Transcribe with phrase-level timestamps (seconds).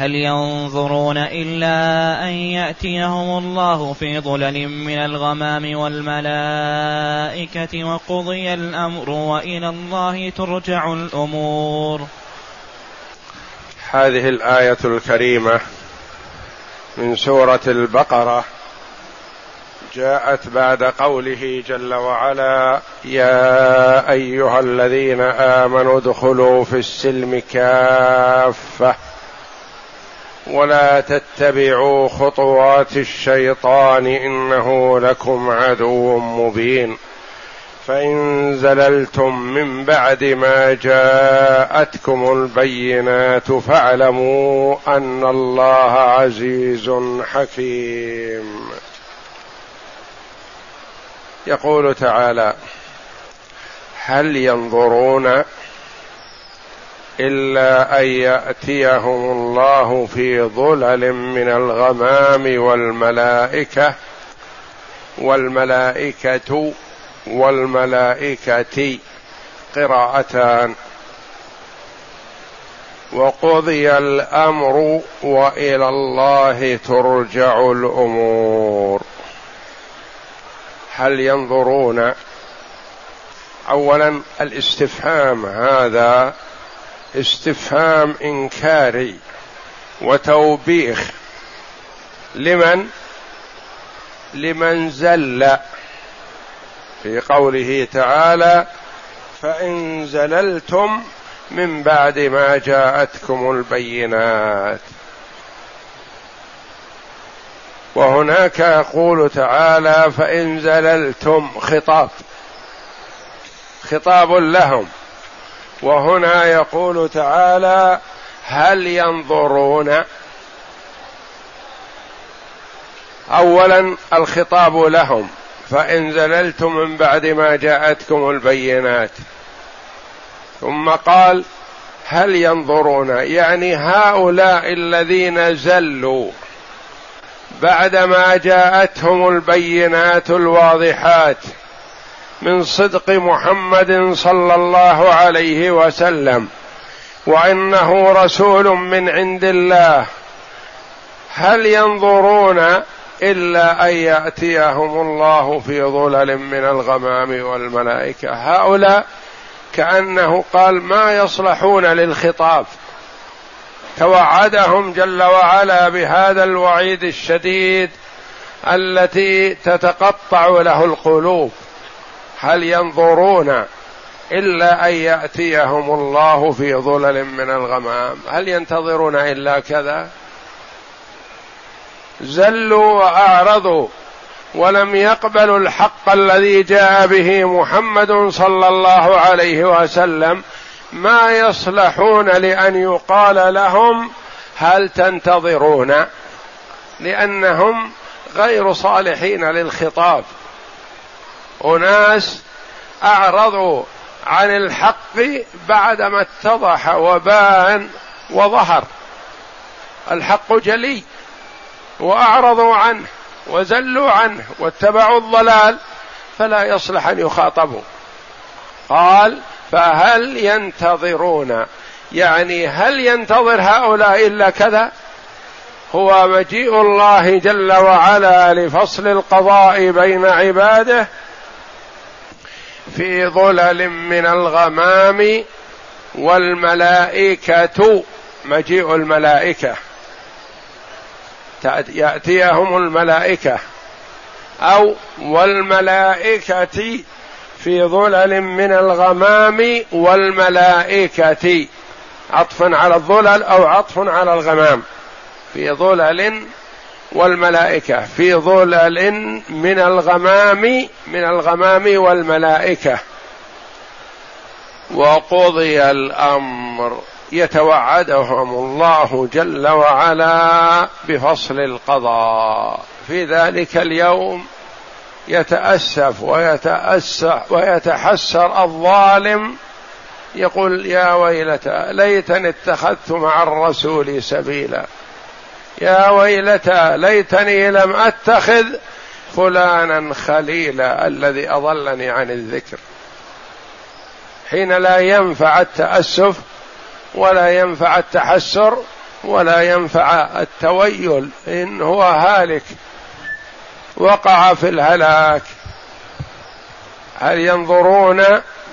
[0.00, 7.34] هل ينظرون إلا أن يأتيهم الله في ظلل من الغمام والملائكة
[7.84, 12.00] وقضي الأمر وإلى الله ترجع الأمور.
[13.90, 15.60] هذه الآية الكريمة
[16.96, 18.44] من سورة البقرة.
[19.94, 28.94] جاءت بعد قوله جل وعلا يا أيها الذين آمنوا ادخلوا في السلم كافة.
[30.46, 36.96] ولا تتبعوا خطوات الشيطان إنه لكم عدو مبين.
[37.86, 46.90] فإن زللتم من بعد ما جاءتكم البينات فاعلموا أن الله عزيز
[47.32, 48.70] حكيم.
[51.46, 52.54] يقول تعالى
[54.04, 55.44] هل ينظرون
[57.26, 63.94] إلا أن يأتيهم الله في ظلل من الغمام والملائكة
[65.18, 66.72] والملائكة
[67.26, 68.98] والملائكة
[69.76, 70.74] قراءتان.
[73.12, 79.02] وقضي الأمر وإلى الله ترجع الأمور.
[80.94, 82.12] هل ينظرون؟
[83.70, 86.34] اولا الاستفهام هذا
[87.16, 89.18] استفهام إنكاري
[90.00, 91.10] وتوبيخ.
[92.34, 92.88] لمن؟
[94.34, 95.56] لمن زل.
[97.02, 98.66] في قوله تعالى
[99.42, 101.02] فإن زللتم
[101.50, 104.80] من بعد ما جاءتكم البينات.
[107.94, 112.10] وهناك يقول تعالى فإن زللتم خطاب.
[113.82, 114.88] خطاب لهم.
[115.82, 117.98] وهنا يقول تعالى
[118.44, 120.02] هل ينظرون؟
[123.30, 125.28] اولا الخطاب لهم
[125.70, 129.10] فإن زللتم من بعد ما جاءتكم البينات.
[130.60, 131.44] ثم قال
[132.06, 136.30] هل ينظرون؟ يعني هؤلاء الذين زلوا
[137.62, 141.36] بعدما جاءتهم البينات الواضحات.
[142.42, 146.48] من صدق محمد صلى الله عليه وسلم
[147.26, 150.06] وإنه رسول من عند الله.
[151.34, 152.58] هل ينظرون
[153.22, 159.06] إلا أن يأتيهم الله في ظلل من الغمام والملائكة؟ هؤلاء
[159.72, 162.66] كأنه قال ما يصلحون للخطاب.
[163.98, 167.90] توعدهم جل وعلا بهذا الوعيد الشديد
[168.66, 171.52] التي تتقطع له القلوب.
[172.40, 173.64] هل ينظرون
[174.32, 180.08] إلا أن يأتيهم الله في ظلل من الغمام؟ هل ينتظرون إلا كذا؟
[182.20, 183.88] زلوا وأعرضوا
[184.54, 190.42] ولم يقبلوا الحق الذي جاء به محمد صلى الله عليه وسلم.
[190.92, 194.10] ما يصلحون لأن يقال لهم
[194.56, 196.06] هل تنتظرون؟
[197.00, 197.90] لأنهم
[198.36, 200.24] غير صالحين للخطاب.
[201.64, 202.42] أناس
[203.04, 203.84] أعرضوا
[204.26, 205.16] عن الحق
[205.68, 207.88] بعدما اتضح وبان
[208.30, 208.84] وظهر.
[210.10, 211.02] الحق جلي
[212.00, 213.06] وأعرضوا عنه
[213.46, 215.78] وزلوا عنه واتبعوا الضلال
[216.38, 217.82] فلا يصلح أن يخاطبوا.
[218.88, 219.38] قال
[219.72, 221.66] فهل ينتظرون؟
[222.12, 224.92] يعني هل ينتظر هؤلاء إلا كذا؟
[225.94, 231.08] هو مجيء الله جل وعلا لفصل القضاء بين عباده
[232.96, 235.44] في ظلل من الغمام
[236.14, 238.02] والملائكة
[238.44, 239.74] مجيء الملائكة.
[241.88, 243.58] يأتيهم الملائكة.
[244.60, 246.98] أو والملائكة
[247.58, 251.66] في ظلل من الغمام والملائكة.
[252.30, 254.82] عطف على الظلل أو عطف على الغمام.
[255.54, 256.42] في ظلل
[257.12, 258.00] والملائكة.
[258.16, 259.12] في ظلل
[259.48, 262.98] من الغمام من الغمام والملائكة.
[264.94, 267.02] وقضي الأمر.
[267.32, 272.80] يتوعدهم الله جل وعلا بفصل القضاء.
[273.06, 274.46] في ذلك اليوم
[275.28, 279.56] يتأسف ويتأسع ويتحسر الظالم.
[280.34, 284.86] يقول يا ويلتى ليتني اتخذت مع الرسول سبيلا.
[285.78, 288.64] يا ويلتى ليتني لم أتخذ
[289.36, 292.78] فلانا خليلا الذي أضلني عن الذكر.
[294.50, 296.36] حين لا ينفع التأسف
[297.14, 298.78] ولا ينفع التحسر
[299.24, 302.62] ولا ينفع التويل إن هو هالك
[303.96, 305.42] وقع في الهلاك.
[307.20, 308.24] هل ينظرون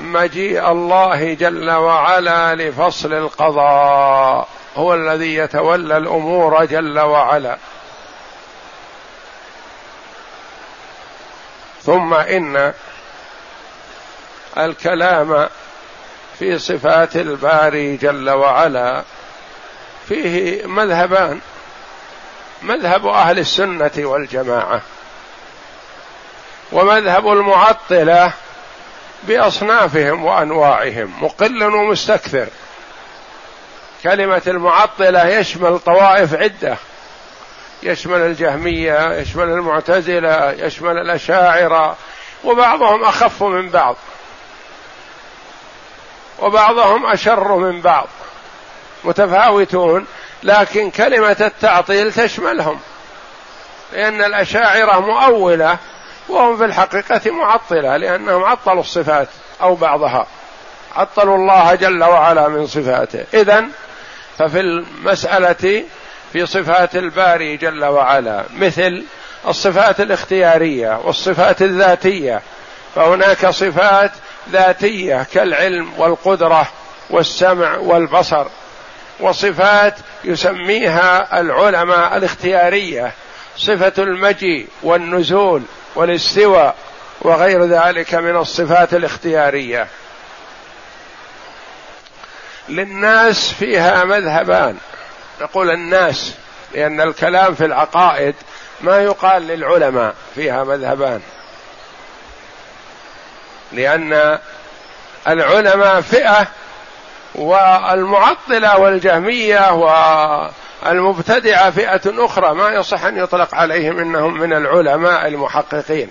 [0.01, 4.47] مجيء الله جل وعلا لفصل القضاء؟
[4.77, 7.57] هو الذي يتولى الأمور جل وعلا.
[11.83, 12.73] ثم إن
[14.57, 15.49] الكلام
[16.39, 19.03] في صفات الباري جل وعلا
[20.07, 21.39] فيه مذهبان.
[22.61, 24.81] مذهب أهل السنة والجماعة
[26.71, 28.33] ومذهب المعطلة
[29.23, 32.47] بأصنافهم وأنواعهم مقل ومستكثر.
[34.03, 36.77] كلمة المعطلة يشمل طوائف عدة.
[37.83, 41.95] يشمل الجهمية يشمل المعتزلة يشمل الأشاعرة
[42.43, 43.95] وبعضهم أخف من بعض.
[46.39, 48.07] وبعضهم أشر من بعض.
[49.03, 50.05] متفاوتون
[50.43, 52.79] لكن كلمة التعطيل تشملهم.
[53.93, 55.77] لأن الأشاعرة مؤولة
[56.29, 59.27] وهم في الحقيقة معطلة لأنهم عطلوا الصفات
[59.61, 60.27] أو بعضها.
[60.95, 63.23] عطلوا الله جل وعلا من صفاته.
[63.33, 63.65] إذا
[64.37, 65.83] ففي المسألة
[66.33, 69.03] في صفات الباري جل وعلا مثل
[69.47, 72.41] الصفات الاختيارية والصفات الذاتية.
[72.95, 74.11] فهناك صفات
[74.51, 76.67] ذاتية كالعلم والقدرة
[77.09, 78.47] والسمع والبصر
[79.19, 83.11] وصفات يسميها العلماء الاختيارية
[83.57, 85.61] صفة المجيء والنزول
[85.95, 86.75] والاستواء
[87.21, 89.87] وغير ذلك من الصفات الاختيارية.
[92.69, 94.77] للناس فيها مذهبان.
[95.41, 96.33] نقول الناس
[96.73, 98.35] لأن الكلام في العقائد
[98.81, 101.21] ما يقال للعلماء فيها مذهبان.
[103.71, 104.39] لأن
[105.27, 106.47] العلماء فئة
[107.35, 109.71] والمعطلة والجهمية
[110.85, 116.09] المبتدعة فئة أخرى ما يصح أن يطلق عليهم إنهم من العلماء المحققين.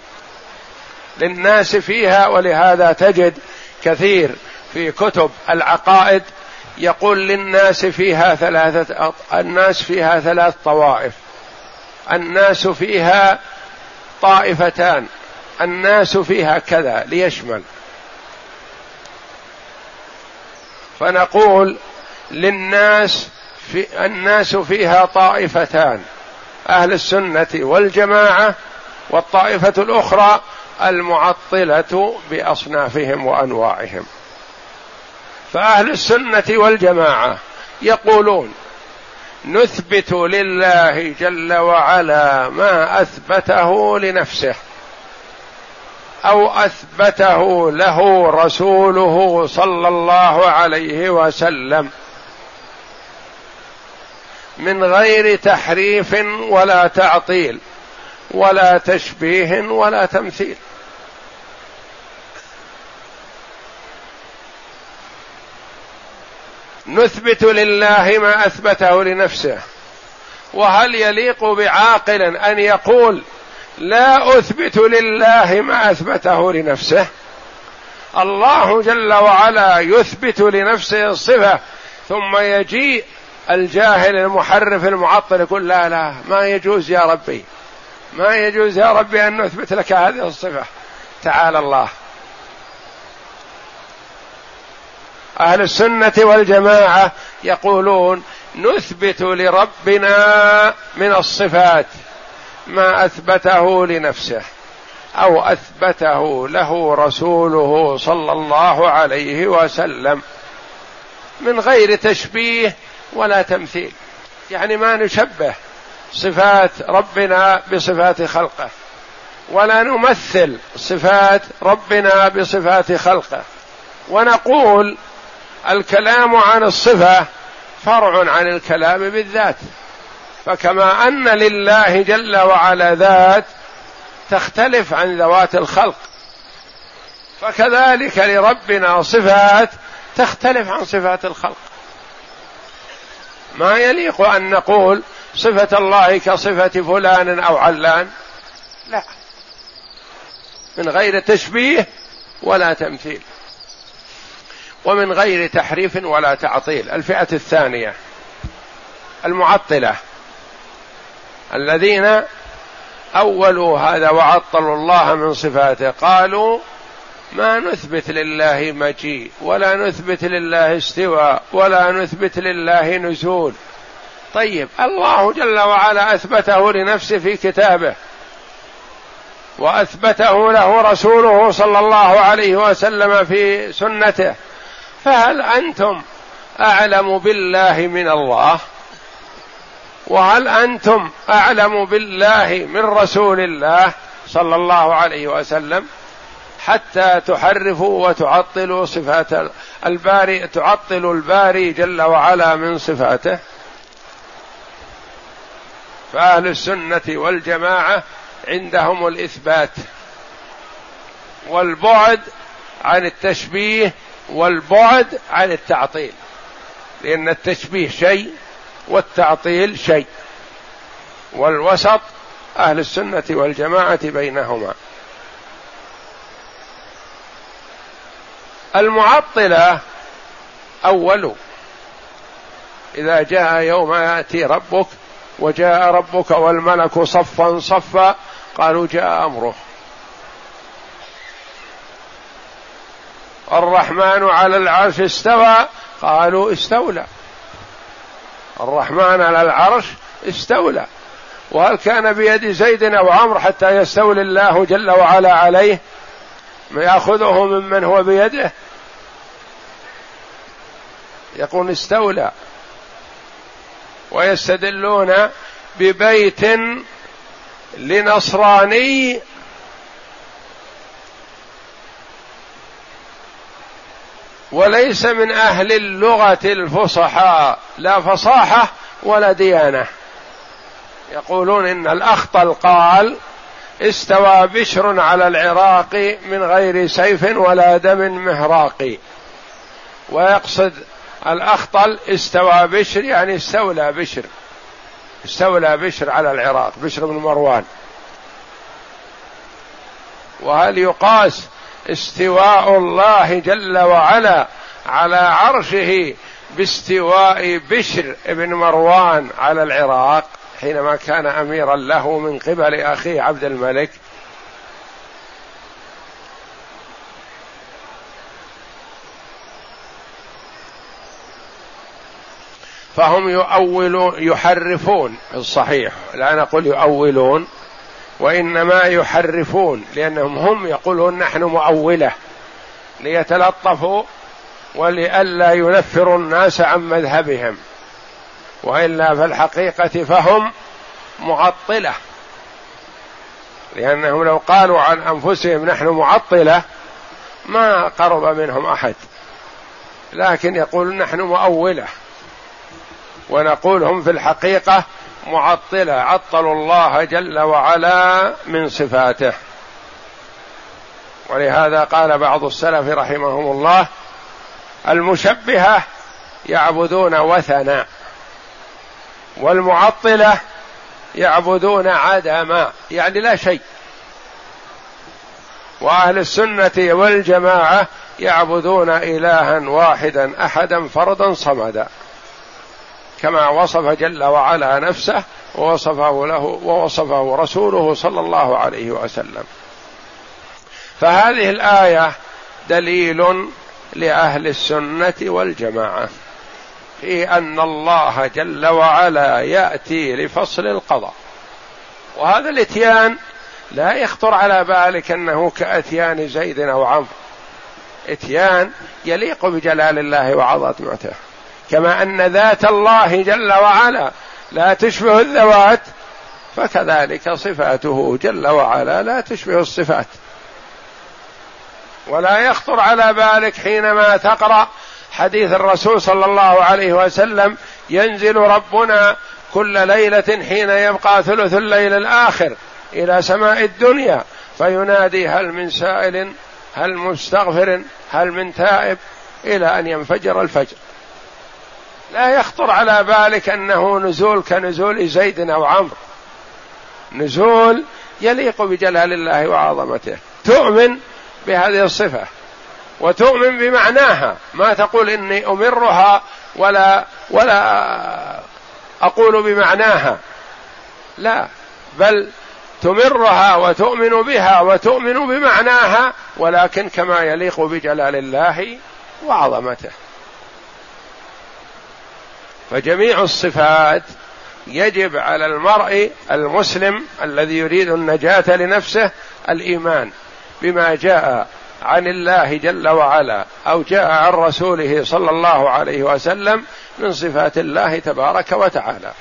[1.18, 3.38] للناس فيها ولهذا تجد
[3.84, 4.30] كثير
[4.72, 6.22] في كتب العقائد
[6.78, 11.12] يقول للناس فيها ثلاثة الناس فيها ثلاث طوائف.
[12.12, 13.38] الناس فيها
[14.22, 15.06] طائفتان.
[15.60, 17.62] الناس فيها كذا ليشمل.
[21.00, 21.76] فنقول
[22.30, 23.28] للناس
[23.72, 26.02] في الناس فيها طائفتان.
[26.68, 28.54] أهل السنة والجماعة
[29.10, 30.40] والطائفة الأخرى
[30.82, 34.06] المعطلة بأصنافهم وأنواعهم.
[35.56, 37.38] فأهل السنة والجماعة
[37.82, 38.54] يقولون
[39.44, 44.54] نثبت لله جل وعلا ما أثبته لنفسه
[46.24, 51.90] أو أثبته له رسوله صلى الله عليه وسلم
[54.58, 56.16] من غير تحريف
[56.48, 57.58] ولا تعطيل
[58.30, 60.56] ولا تشبيه ولا تمثيل
[66.88, 69.58] نثبت لله ما أثبته لنفسه.
[70.54, 73.22] وهل يليق بعاقل أن يقول
[73.78, 77.06] لا أثبت لله ما أثبته لنفسه؟
[78.18, 81.60] الله جل وعلا يثبت لنفسه الصفة
[82.08, 83.04] ثم يجيء
[83.50, 87.44] الجاهل المحرف المعطل يقول لا لا ما يجوز يا ربي
[88.12, 90.64] ما يجوز يا ربي أن نثبت لك هذه الصفة.
[91.22, 91.88] تعالى الله.
[95.40, 97.12] أهل السنة والجماعة
[97.44, 98.22] يقولون
[98.56, 101.86] نثبت لربنا من الصفات
[102.66, 104.42] ما أثبته لنفسه
[105.16, 110.22] أو أثبته له رسوله صلى الله عليه وسلم
[111.40, 112.76] من غير تشبيه
[113.12, 113.92] ولا تمثيل.
[114.50, 115.54] يعني ما نشبه
[116.12, 118.68] صفات ربنا بصفات خلقه
[119.52, 123.42] ولا نمثل صفات ربنا بصفات خلقه.
[124.08, 124.96] ونقول
[125.68, 127.26] الكلام عن الصفة
[127.84, 129.56] فرع عن الكلام بالذات.
[130.46, 133.44] فكما أن لله جل وعلا ذات
[134.30, 135.96] تختلف عن ذوات الخلق
[137.40, 139.70] فكذلك لربنا صفات
[140.16, 141.56] تختلف عن صفات الخلق.
[143.54, 145.02] ما يليق أن نقول
[145.34, 148.10] صفة الله كصفة فلان أو علان
[148.88, 149.02] لا.
[150.76, 151.86] من غير تشبيه
[152.42, 153.20] ولا تمثيل.
[154.86, 156.90] ومن غير تحريف ولا تعطيل.
[156.90, 157.94] الفئة الثانية
[159.24, 159.94] المعطلة.
[161.54, 162.22] الذين
[163.16, 166.58] أولوا هذا وعطلوا الله من صفاته قالوا
[167.32, 173.52] ما نثبت لله مجيء ولا نثبت لله استواء ولا نثبت لله نزول.
[174.34, 177.94] طيب الله جل وعلا أثبته لنفسه في كتابه
[179.58, 184.34] وأثبته له رسوله صلى الله عليه وسلم في سنته.
[185.06, 186.02] فهل أنتم
[186.60, 188.58] أعلم بالله من الله؟
[190.06, 193.92] وهل أنتم أعلم بالله من رسول الله
[194.26, 195.86] صلى الله عليه وسلم؟
[196.64, 199.50] حتى تحرفوا وتعطلوا صفات
[199.86, 203.38] الباري تعطلوا الباري جل وعلا من صفاته.
[206.12, 208.02] فأهل السنة والجماعة
[208.48, 209.70] عندهم الإثبات
[211.48, 212.20] والبعد
[212.84, 213.92] عن التشبيه
[214.28, 216.12] والبعد عن التعطيل.
[217.02, 218.32] لأن التشبيه شيء
[218.88, 220.06] والتعطيل شيء.
[221.32, 222.00] والوسط
[222.58, 224.74] أهل السنة والجماعة بينهما.
[228.76, 229.80] المعطلة
[230.84, 231.32] أول.
[232.94, 234.86] إذا جاء يوم يأتي ربك
[235.38, 238.16] وجاء ربك والملك صفا صفا
[238.58, 239.54] قالوا جاء أمره.
[243.52, 245.56] الرحمن على العرش استوى.
[246.02, 247.04] قالوا استولى.
[248.60, 249.84] الرحمن على العرش
[250.28, 250.86] استولى.
[251.50, 255.80] وهل كان بيد زيد أو عمرو حتى يستولي الله جل وعلا عليه؟
[256.74, 258.52] يأخذه ممن هو بيده.
[261.36, 262.30] يقول استولى.
[264.10, 265.14] ويستدلون
[265.78, 266.40] ببيت
[267.76, 269.20] لنصراني
[274.52, 278.68] وليس من أهل اللغة الفصحاء لا فصاحة
[279.02, 279.86] ولا ديانة.
[281.12, 283.16] يقولون إن الاخطل قال
[283.82, 288.98] استوى بشر على العراق من غير سيف ولا دم مهراق
[290.08, 290.72] ويقصد
[291.26, 294.22] الأخطل استوى بشر يعني استولى بشر.
[295.24, 297.64] استولى بشر على العراق بشر بن مروان.
[300.40, 301.42] وهل يقاس
[301.90, 304.46] استواء الله جل وعلا
[304.86, 306.14] على عرشه
[306.56, 310.24] باستواء بشر بن مروان على العراق
[310.60, 313.90] حينما كان اميرا له من قبل اخيه عبد الملك.
[322.96, 327.48] فهم يؤولون يحرفون الصحيح لا نقول يؤولون.
[328.20, 332.12] وإنما يحرفون لأنهم هم يقولون نحن مؤولة
[333.00, 334.02] ليتلطفوا
[334.74, 337.56] ولئلا ينفروا الناس عن مذهبهم.
[338.62, 340.52] وإلا في الحقيقة فهم
[341.20, 341.92] معطلة
[343.76, 346.62] لأنهم لو قالوا عن أنفسهم نحن معطلة
[347.46, 348.94] ما قرب منهم أحد.
[350.12, 351.86] لكن يقول نحن مؤولة
[353.30, 354.84] ونقول هم في الحقيقة
[355.26, 359.32] معطلة عطلوا الله جل وعلا من صفاته.
[361.28, 363.86] ولهذا قال بعض السلف رحمهم الله
[364.88, 365.82] المشبهة
[366.46, 367.86] يعبدون وثنا
[369.36, 370.40] والمعطلة
[371.14, 373.60] يعبدون عدما يعني لا شيء.
[375.80, 377.86] وأهل السنة والجماعة
[378.18, 381.88] يعبدون إلها واحدا أحدا فردا صمدا.
[383.22, 385.22] كما وصف جل وعلا نفسه
[385.54, 389.44] ووصفه له ووصفه رسوله صلى الله عليه وسلم.
[391.00, 392.12] فهذه الآية
[392.68, 393.48] دليل
[393.92, 396.08] لأهل السنة والجماعة
[397.00, 401.14] في أن الله جل وعلا يأتي لفصل القضاء.
[402.16, 403.16] وهذا الإتيان
[403.72, 407.06] لا يخطر على بالك أنه كأتيان زيد أو عمرو.
[408.08, 408.70] إتيان
[409.04, 411.12] يليق بجلال الله وعظمته.
[411.70, 414.10] كما أن ذات الله جل وعلا
[414.52, 415.80] لا تشبه الذوات
[416.56, 420.06] فكذلك صفاته جل وعلا لا تشبه الصفات.
[422.06, 424.68] ولا يخطر على بالك حينما تقرأ
[425.12, 427.56] حديث الرسول صلى الله عليه وسلم
[427.90, 429.16] ينزل ربنا
[429.54, 432.56] كل ليلة حين يبقى ثلث الليل الآخر
[432.92, 434.24] إلى سماء الدنيا
[434.58, 436.32] فينادي هل من سائل
[436.74, 438.98] هل مستغفر هل من تائب
[439.44, 440.76] إلى أن ينفجر الفجر.
[442.12, 445.96] لا يخطر على بالك أنه نزول كنزول زيد أو عمرو.
[447.12, 447.84] نزول
[448.20, 450.16] يليق بجلال الله وعظمته.
[450.44, 450.98] تؤمن
[451.46, 452.24] بهذه الصفة
[453.00, 454.36] وتؤمن بمعناها.
[454.54, 456.22] ما تقول إني أمرها
[456.56, 458.40] ولا ولا
[459.02, 460.18] أقول بمعناها.
[461.18, 461.48] لا.
[461.98, 462.28] بل
[462.82, 468.78] تمرها وتؤمن بها وتؤمن بمعناها ولكن كما يليق بجلال الله
[469.24, 469.90] وعظمته.
[472.70, 474.02] فجميع الصفات
[474.66, 479.10] يجب على المرء المسلم الذي يريد النجاة لنفسه
[479.48, 480.10] الإيمان
[480.62, 481.48] بما جاء
[481.82, 486.64] عن الله جل وعلا أو جاء عن رسوله صلى الله عليه وسلم
[486.98, 489.12] من صفات الله تبارك وتعالى.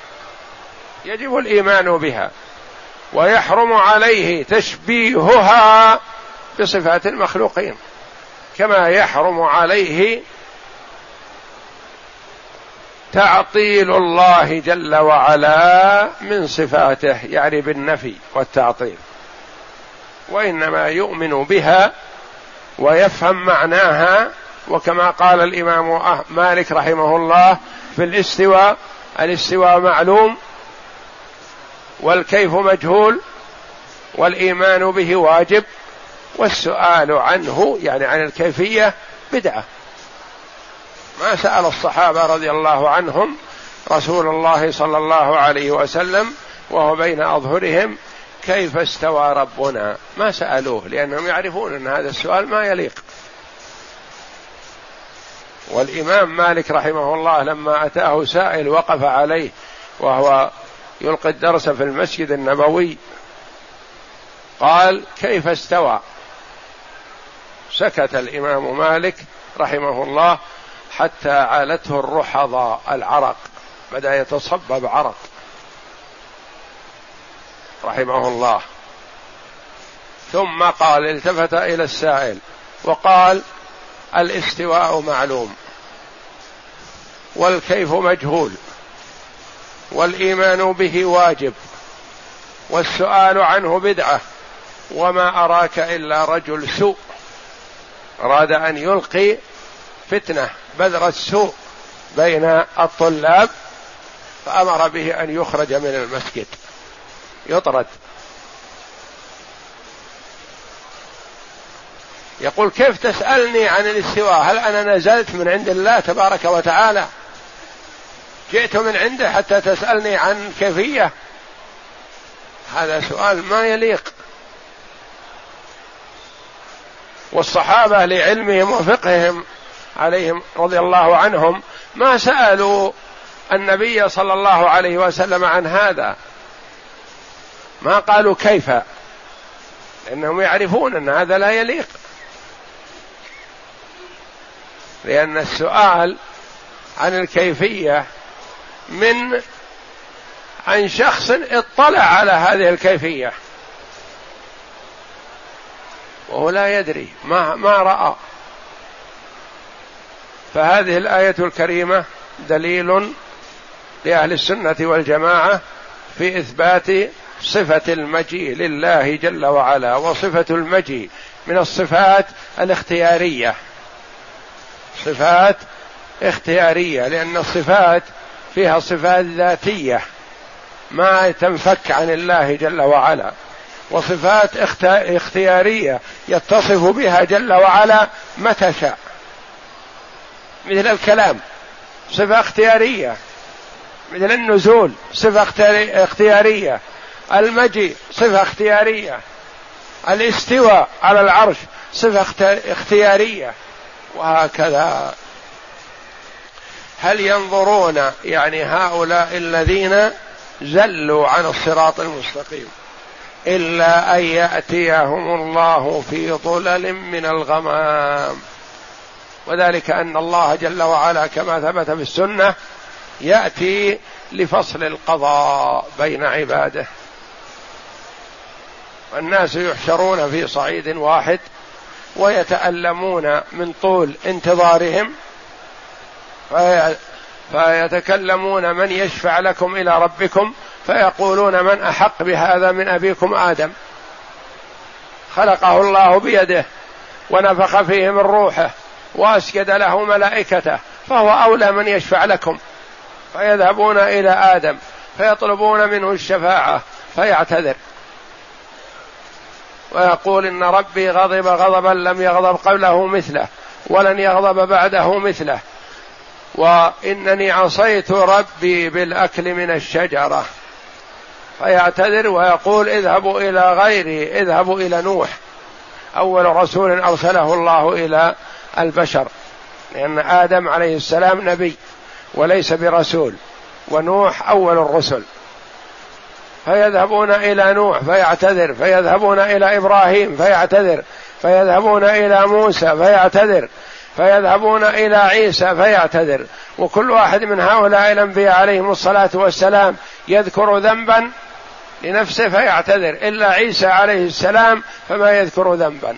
[1.04, 2.30] يجب الإيمان بها
[3.12, 6.00] ويحرم عليه تشبيهها
[6.60, 7.74] بصفات المخلوقين
[8.58, 10.22] كما يحرم عليه
[13.12, 18.96] تعطيل الله جل وعلا من صفاته يعني بالنفي والتعطيل.
[20.28, 21.92] وإنما يؤمن بها
[22.78, 24.30] ويفهم معناها
[24.68, 27.58] وكما قال الإمام أه- مالك رحمه الله
[27.96, 28.76] في الاستواء
[29.20, 30.36] الاستواء معلوم
[32.00, 33.20] والكيف مجهول
[34.14, 35.64] والإيمان به واجب
[36.36, 38.94] والسؤال عنه يعني عن الكيفية
[39.32, 39.64] بدعة.
[41.20, 43.36] ما سأل الصحابة رضي الله عنهم
[43.92, 46.34] رسول الله صلى الله عليه وسلم
[46.70, 47.96] وهو بين أظهرهم
[48.42, 52.92] كيف استوى ربنا؟ ما سألوه لأنهم يعرفون أن هذا السؤال ما يليق.
[55.70, 59.50] والإمام مالك رحمه الله لما أتاه سائل وقف عليه
[60.00, 60.50] وهو
[61.00, 62.96] يلقي الدرس في المسجد النبوي
[64.60, 66.00] قال كيف استوى؟
[67.72, 69.14] سكت الإمام مالك
[69.58, 70.38] رحمه الله
[70.98, 73.36] حتى عالته الرحضاء العرق.
[73.92, 75.16] بدأ يتصبب عرق.
[77.84, 78.60] رحمه الله.
[80.32, 82.38] ثم قال التفت إلى السائل
[82.84, 83.42] وقال
[84.16, 85.56] الاستواء معلوم.
[87.36, 88.52] والكيف مجهول.
[89.92, 91.52] والإيمان به واجب.
[92.70, 94.20] والسؤال عنه بدعة.
[94.90, 96.96] وما أراك إلا رجل سوء.
[98.22, 99.36] أراد أن يلقي
[100.10, 100.50] فتنة.
[100.78, 101.54] بذر السوء
[102.16, 102.44] بين
[102.78, 103.50] الطلاب
[104.46, 106.46] فأمر به أن يخرج من المسجد.
[107.46, 107.86] يطرد.
[112.40, 117.06] يقول كيف تسألني عن الاستواء؟ هل أنا نزلت من عند الله تبارك وتعالى؟
[118.52, 121.10] جئت من عنده حتى تسألني عن كيفية؟
[122.74, 124.12] هذا سؤال ما يليق.
[127.32, 129.44] والصحابة لعلمهم وفقههم
[129.98, 131.62] عليهم رضي الله عنهم
[131.94, 132.92] ما سألوا
[133.52, 136.16] النبي صلى الله عليه وسلم عن هذا.
[137.82, 138.70] ما قالوا كيف؟
[140.06, 141.86] لأنهم يعرفون أن هذا لا يليق.
[145.04, 146.16] لأن السؤال
[146.98, 148.04] عن الكيفية
[148.88, 149.42] من
[150.66, 153.32] عن شخص اطلع على هذه الكيفية.
[156.28, 158.14] وهو لا يدري ما ما رأى.
[160.56, 162.04] فهذه الآية الكريمة
[162.48, 163.12] دليل
[164.04, 165.60] لأهل السنة والجماعة
[166.18, 167.10] في إثبات
[167.42, 171.10] صفة المجيء لله جل وعلا وصفة المجيء
[171.46, 172.26] من الصفات
[172.60, 173.54] الاختيارية.
[175.04, 175.56] صفات
[176.22, 178.02] اختيارية لأن الصفات
[178.54, 180.00] فيها صفات ذاتية
[180.90, 183.32] ما تنفك عن الله جل وعلا.
[183.90, 184.50] وصفات
[184.82, 189.05] اختيارية يتصف بها جل وعلا متى شاء.
[190.66, 191.40] مثل الكلام
[192.12, 193.16] صفة اختيارية.
[194.12, 195.42] مثل النزول صفة
[196.04, 196.80] اختيارية.
[197.32, 199.20] المجيء صفة اختيارية.
[200.08, 201.56] الاستواء على العرش
[201.92, 203.52] صفة اختيارية.
[204.14, 205.14] وهكذا.
[207.02, 210.10] هل ينظرون يعني هؤلاء الذين
[210.62, 212.68] زلوا عن الصراط المستقيم
[213.46, 218.36] إلا أن يأتيهم الله في ظلل من الغمام؟
[219.46, 222.54] وذلك أن الله جل وعلا كما ثبت في السنة
[223.20, 223.98] يأتي
[224.32, 226.86] لفصل القضاء بين عباده.
[229.12, 231.40] والناس يحشرون في صعيد واحد
[232.16, 235.12] ويتألمون من طول انتظارهم
[237.52, 240.54] فيتكلمون من يشفع لكم إلى ربكم
[240.86, 243.72] فيقولون من أحق بهذا من أبيكم آدم.
[245.36, 246.64] خلقه الله بيده
[247.30, 248.70] ونفخ فيه من روحه.
[249.16, 252.58] وأسجد له ملائكته فهو أولى من يشفع لكم.
[253.32, 254.76] فيذهبون إلى آدم
[255.18, 256.82] فيطلبون منه الشفاعة
[257.14, 257.74] فيعتذر.
[259.92, 263.46] ويقول إن ربي غضب غضبا لم يغضب قبله مثله
[263.86, 265.58] ولن يغضب بعده مثله.
[266.54, 270.44] وإنني عصيت ربي بالأكل من الشجرة.
[271.58, 275.28] فيعتذر ويقول اذهبوا إلى غيري اذهبوا إلى نوح.
[276.16, 278.34] أول رسول أرسله الله إلى
[278.78, 279.28] البشر
[279.94, 281.76] لأن آدم عليه السلام نبي
[282.34, 283.34] وليس برسول
[283.88, 285.22] ونوح أول الرسل.
[286.64, 291.02] فيذهبون إلى نوح فيعتذر فيذهبون إلى إبراهيم فيعتذر
[291.42, 293.68] فيذهبون إلى موسى فيعتذر
[294.16, 296.46] فيذهبون إلى عيسى فيعتذر.
[296.78, 299.96] وكل واحد من هؤلاء الأنبياء عليهم الصلاة والسلام
[300.28, 301.30] يذكر ذنبا
[302.02, 303.10] لنفسه فيعتذر.
[303.10, 306.16] إلا عيسى عليه السلام فما يذكر ذنبا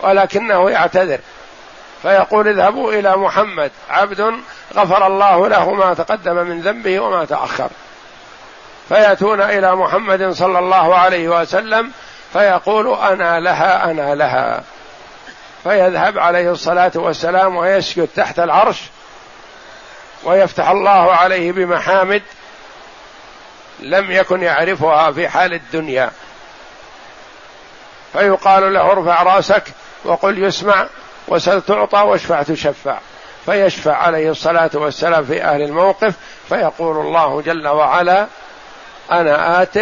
[0.00, 1.18] ولكنه يعتذر.
[2.02, 4.34] فيقول اذهبوا إلى محمد عبد
[4.74, 7.68] غفر الله له ما تقدم من ذنبه وما تأخر.
[8.88, 11.92] فيأتون إلى محمد صلى الله عليه وسلم
[12.32, 14.62] فيقول أنا لها أنا لها.
[15.62, 18.82] فيذهب عليه الصلاة والسلام ويسجد تحت العرش
[20.24, 22.22] ويفتح الله عليه بمحامد
[23.80, 26.10] لم يكن يعرفها في حال الدنيا.
[28.12, 29.62] فيقال له ارفع رأسك
[30.04, 30.86] وقل يسمع.
[31.28, 32.98] وسل تعطى واشفع تشفع.
[33.46, 36.14] فيشفع عليه الصلاة والسلام في أهل الموقف
[36.48, 38.26] فيقول الله جل وعلا
[39.12, 39.78] أنا آت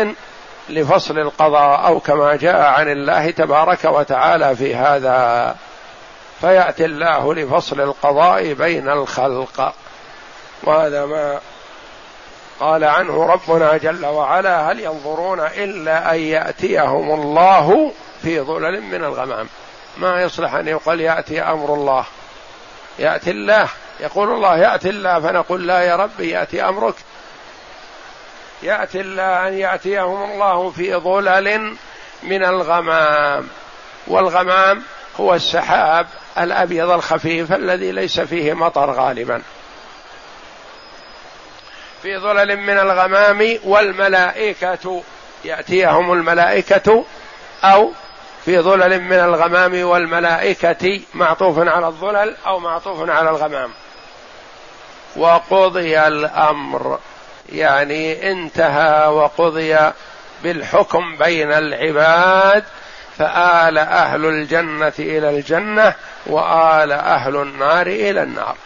[0.68, 5.56] لفصل القضاء أو كما جاء عن الله تبارك وتعالى في هذا.
[6.40, 9.74] فيأتي الله لفصل القضاء بين الخلق.
[10.62, 11.40] وهذا ما
[12.60, 19.48] قال عنه ربنا جل وعلا هل ينظرون إلا أن يأتيهم الله في ظلل من الغمام.
[19.96, 22.04] ما يصلح أن يقال يأتي أمر الله.
[22.98, 23.68] يأتي الله.
[24.00, 26.94] يقول الله يأتي الله فنقول لا يا رب يأتي أمرك.
[28.62, 31.76] يأتي الله أن يأتيهم الله في ظلل
[32.22, 33.48] من الغمام.
[34.06, 34.82] والغمام
[35.20, 36.06] هو السحاب
[36.38, 39.42] الأبيض الخفيف الذي ليس فيه مطر غالبا.
[42.02, 45.02] في ظلل من الغمام والملائكة
[45.44, 47.04] يأتيهم الملائكة
[47.64, 47.92] أو
[48.46, 53.70] في ظلل من الغمام والملائكة معطوف على الظلل أو معطوف على الغمام.
[55.16, 56.98] وقضي الأمر.
[57.52, 59.78] يعني انتهى وقضي
[60.42, 62.64] بالحكم بين العباد.
[63.18, 65.94] فآل أهل الجنة إلى الجنة
[66.26, 68.56] وآل أهل النار إلى النار.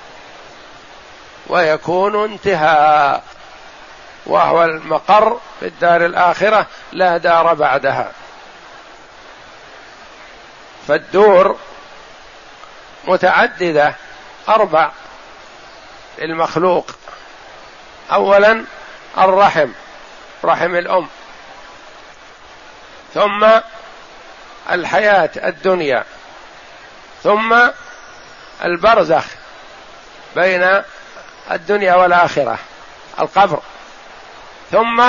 [1.47, 3.23] ويكون انتهاء.
[4.27, 8.11] وهو المقر في الدار الآخرة لا دار بعدها.
[10.91, 11.59] فالدور
[13.05, 13.95] متعددة
[14.49, 14.91] أربع
[16.19, 16.91] المخلوق
[18.13, 18.65] اولا
[19.19, 19.69] الرحم
[20.45, 21.09] رحم الأم.
[23.15, 23.47] ثم
[24.71, 26.05] الحياة الدنيا.
[27.23, 27.57] ثم
[28.65, 29.25] البرزخ
[30.37, 30.83] بين
[31.51, 32.59] الدنيا والآخرة
[33.21, 33.61] القبر.
[34.71, 35.05] ثم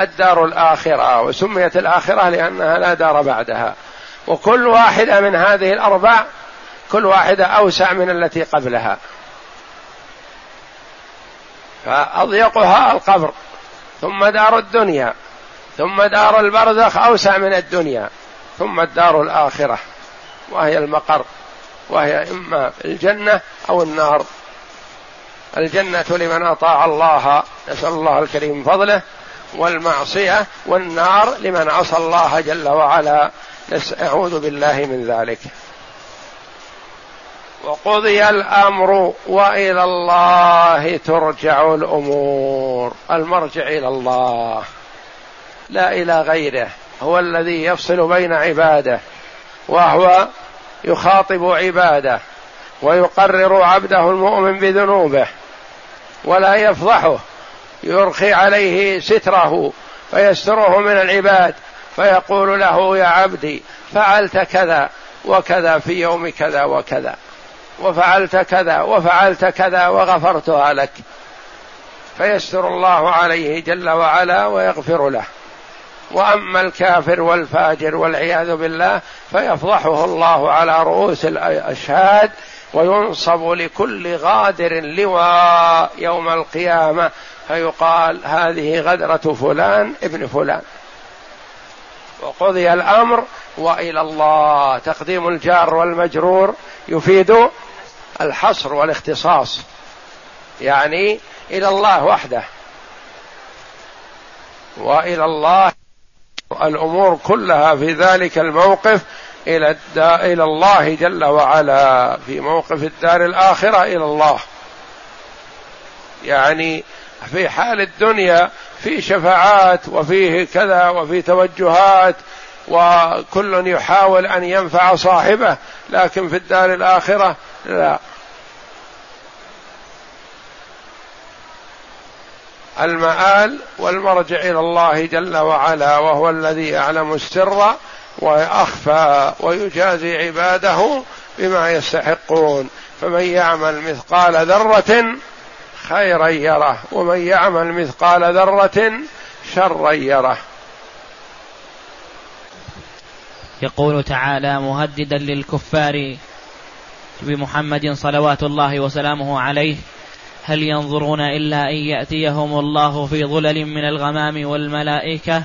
[0.00, 3.74] الدار الآخرة وسميت الآخرة لأنها لا دار بعدها.
[4.30, 6.24] وكل واحدة من هذه الأربع
[6.92, 8.98] كل واحدة أوسع من التي قبلها.
[11.84, 13.32] فأضيقها القبر
[14.00, 15.14] ثم دار الدنيا
[15.78, 18.10] ثم دار البرزخ أوسع من الدنيا
[18.58, 19.78] ثم الدار الآخرة.
[20.50, 21.24] وهي المقر
[21.88, 24.24] وهي إما الجنة أو النار.
[25.56, 29.02] الجنة لمن أطاع الله نسأل الله الكريم فضله
[29.54, 33.30] والمعصية والنار لمن عصى الله جل وعلا.
[34.00, 35.38] نعوذ بالله من ذلك.
[37.64, 42.92] وقضي الأمر وإلى الله ترجع الأمور.
[43.10, 44.62] المرجع إلى الله.
[45.70, 46.68] لا إلى غيره.
[47.02, 49.00] هو الذي يفصل بين عباده.
[49.68, 50.28] وهو
[50.84, 52.20] يخاطب عباده.
[52.82, 55.26] ويقرر عبده المؤمن بذنوبه.
[56.24, 57.18] ولا يفضحه.
[57.82, 59.72] يرخي عليه ستره.
[60.10, 61.54] فيستره من العباد.
[62.00, 63.62] فيقول له يا عبدي
[63.94, 64.90] فعلت كذا
[65.24, 67.16] وكذا في يوم كذا وكذا
[67.80, 70.90] وفعلت كذا وفعلت كذا وغفرتها لك.
[72.18, 75.24] فيستر الله عليه جل وعلا ويغفر له.
[76.10, 82.30] وأما الكافر والفاجر والعياذ بالله فيفضحه الله على رؤوس الأشهاد
[82.74, 87.10] وينصب لكل غادر لواء يوم القيامة
[87.48, 90.62] فيقال هذه غدرة فلان ابن فلان.
[92.22, 93.24] وقضي الأمر
[93.58, 94.78] وإلى الله.
[94.78, 96.54] تقديم الجار والمجرور
[96.88, 97.36] يفيد
[98.20, 99.60] الحصر والاختصاص
[100.60, 102.42] يعني إلى الله وحده.
[104.76, 105.72] وإلى الله
[106.62, 109.00] الأمور كلها في ذلك الموقف
[109.46, 112.18] إلى إلى الله جل وعلا.
[112.26, 114.38] في موقف الدار الآخرة إلى الله.
[116.24, 116.84] يعني
[117.26, 118.50] في حال الدنيا
[118.82, 122.16] في شفاعات وفيه كذا وفي توجهات
[122.68, 125.56] وكل يحاول أن ينفع صاحبه
[125.90, 127.98] لكن في الدار الآخرة لا.
[132.80, 137.74] المآل والمرجع إلى الله جل وعلا وهو الذي يعلم السر
[138.18, 141.02] وأخفى ويجازي عباده
[141.38, 142.70] بما يستحقون.
[143.00, 145.04] فمن يعمل مثقال ذرة
[145.90, 148.92] خيرا يره ومن يعمل مثقال ذرة
[149.54, 150.38] شرا يره.
[153.62, 156.16] يقول تعالى مهددا للكفار
[157.22, 159.76] بمحمد صلوات الله وسلامه عليه
[160.44, 165.42] هل ينظرون إلا أن يأتيهم الله في ظلل من الغمام والملائكة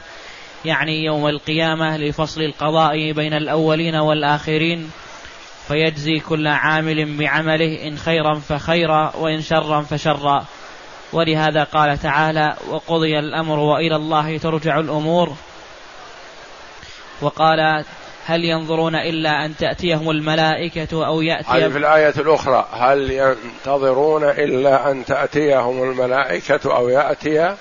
[0.65, 4.91] يعني يوم القيامة لفصل القضاء بين الأولين والآخرين
[5.67, 10.45] فيجزي كل عامل بعمله إن خيرا فخيرا وإن شرا فشرا.
[11.13, 15.36] ولهذا قال تعالى وقضي الأمر وإلى الله ترجع الأمور.
[17.21, 17.86] وقال
[18.25, 22.67] هل ينظرون إلا أن تأتيهم الملائكة أو يأتي هل في الآية الأخرى.
[22.71, 27.56] هل ينتظرون إلا أن تأتيهم الملائكة أو يأتي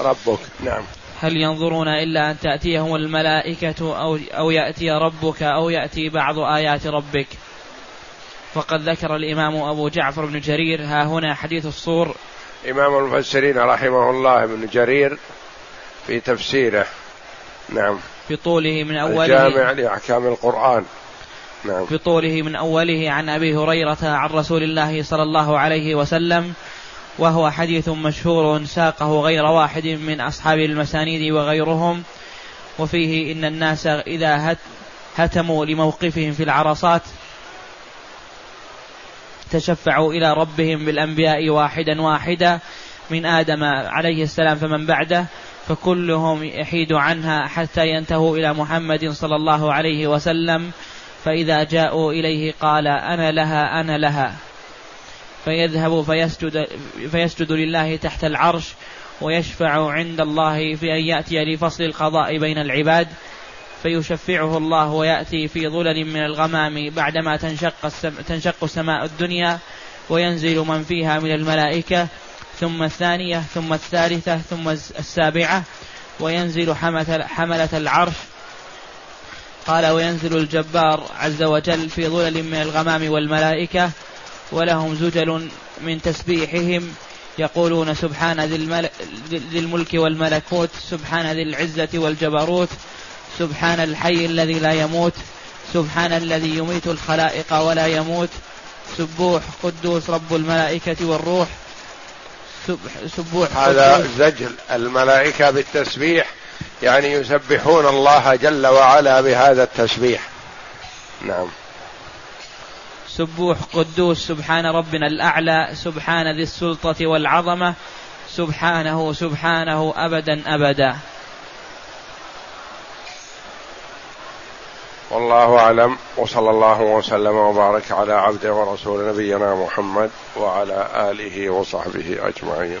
[0.00, 0.82] ربك؟ نعم.
[1.24, 7.26] هل ينظرون إلا أن تأتيهم الملائكة أو, أو يأتي ربك أو يأتي بعض آيات ربك؟
[8.54, 12.14] وقد ذكر الإمام أبو جعفر بن جرير ها هنا حديث الصور.
[12.70, 15.18] إمام المفسرين رحمه الله ابن جرير
[16.06, 16.86] في تفسيره.
[17.68, 17.98] نعم.
[18.30, 20.84] بطوله من أوله الجامع لأحكام القرآن.
[21.64, 21.84] نعم.
[21.90, 26.54] بطوله من أوله عن أبي هريرة عن رسول الله صلى الله عليه وسلم
[27.18, 32.02] وهو حديث مشهور ساقه غير واحد من أصحاب المسانيد وغيرهم
[32.78, 34.56] وفيه إن الناس إذا
[35.16, 37.02] هتموا لموقفهم في العرصات
[39.50, 42.60] تشفعوا إلى ربهم بالأنبياء واحدا واحدا
[43.10, 45.26] من آدم عليه السلام فمن بعده
[45.68, 50.70] فكلهم يحيد عنها حتى ينتهوا إلى محمد صلى الله عليه وسلم
[51.24, 54.34] فإذا جاءوا إليه قال أنا لها أنا لها.
[55.44, 56.66] فيذهب فيسجد,
[57.10, 58.64] فيسجد لله تحت العرش
[59.20, 63.08] ويشفع عند الله في أن يأتي لفصل القضاء بين العباد.
[63.82, 67.92] فيشفعه الله ويأتي في ظلل من الغمام بعدما تنشق,
[68.28, 69.58] تنشق سماء الدنيا.
[70.10, 72.06] وينزل من فيها من الملائكة.
[72.60, 75.62] ثم الثانية ثم الثالثة ثم السابعة.
[76.20, 78.14] وينزل حملة العرش.
[79.66, 83.90] قال وينزل الجبار عز وجل في ظلل من الغمام والملائكة.
[84.54, 85.48] ولهم زجل
[85.80, 86.94] من تسبيحهم
[87.38, 92.68] يقولون سبحان ذي الملك والملكوت سبحان ذي العزة والجبروت
[93.38, 95.12] سبحان الحي الذي لا يموت
[95.74, 98.28] سبحان الذي يميت الخلائق ولا يموت
[98.98, 101.48] سبوح قدوس رب الملائكة والروح
[103.16, 106.26] سبوح هذا زجل الملائكة بالتسبيح
[106.82, 110.20] يعني يسبحون الله جل وعلا بهذا التسبيح.
[111.22, 111.48] نعم.
[113.16, 117.74] سبوح قدوس سبحان ربنا الأعلى سبحان ذي السلطة والعظمة
[118.28, 120.96] سبحانه سبحانه أبدا أبدا.
[125.10, 132.80] والله أعلم وصلى الله وسلم وبارك على عبده ورسول نبينا محمد وعلى آله وصحبه أجمعين.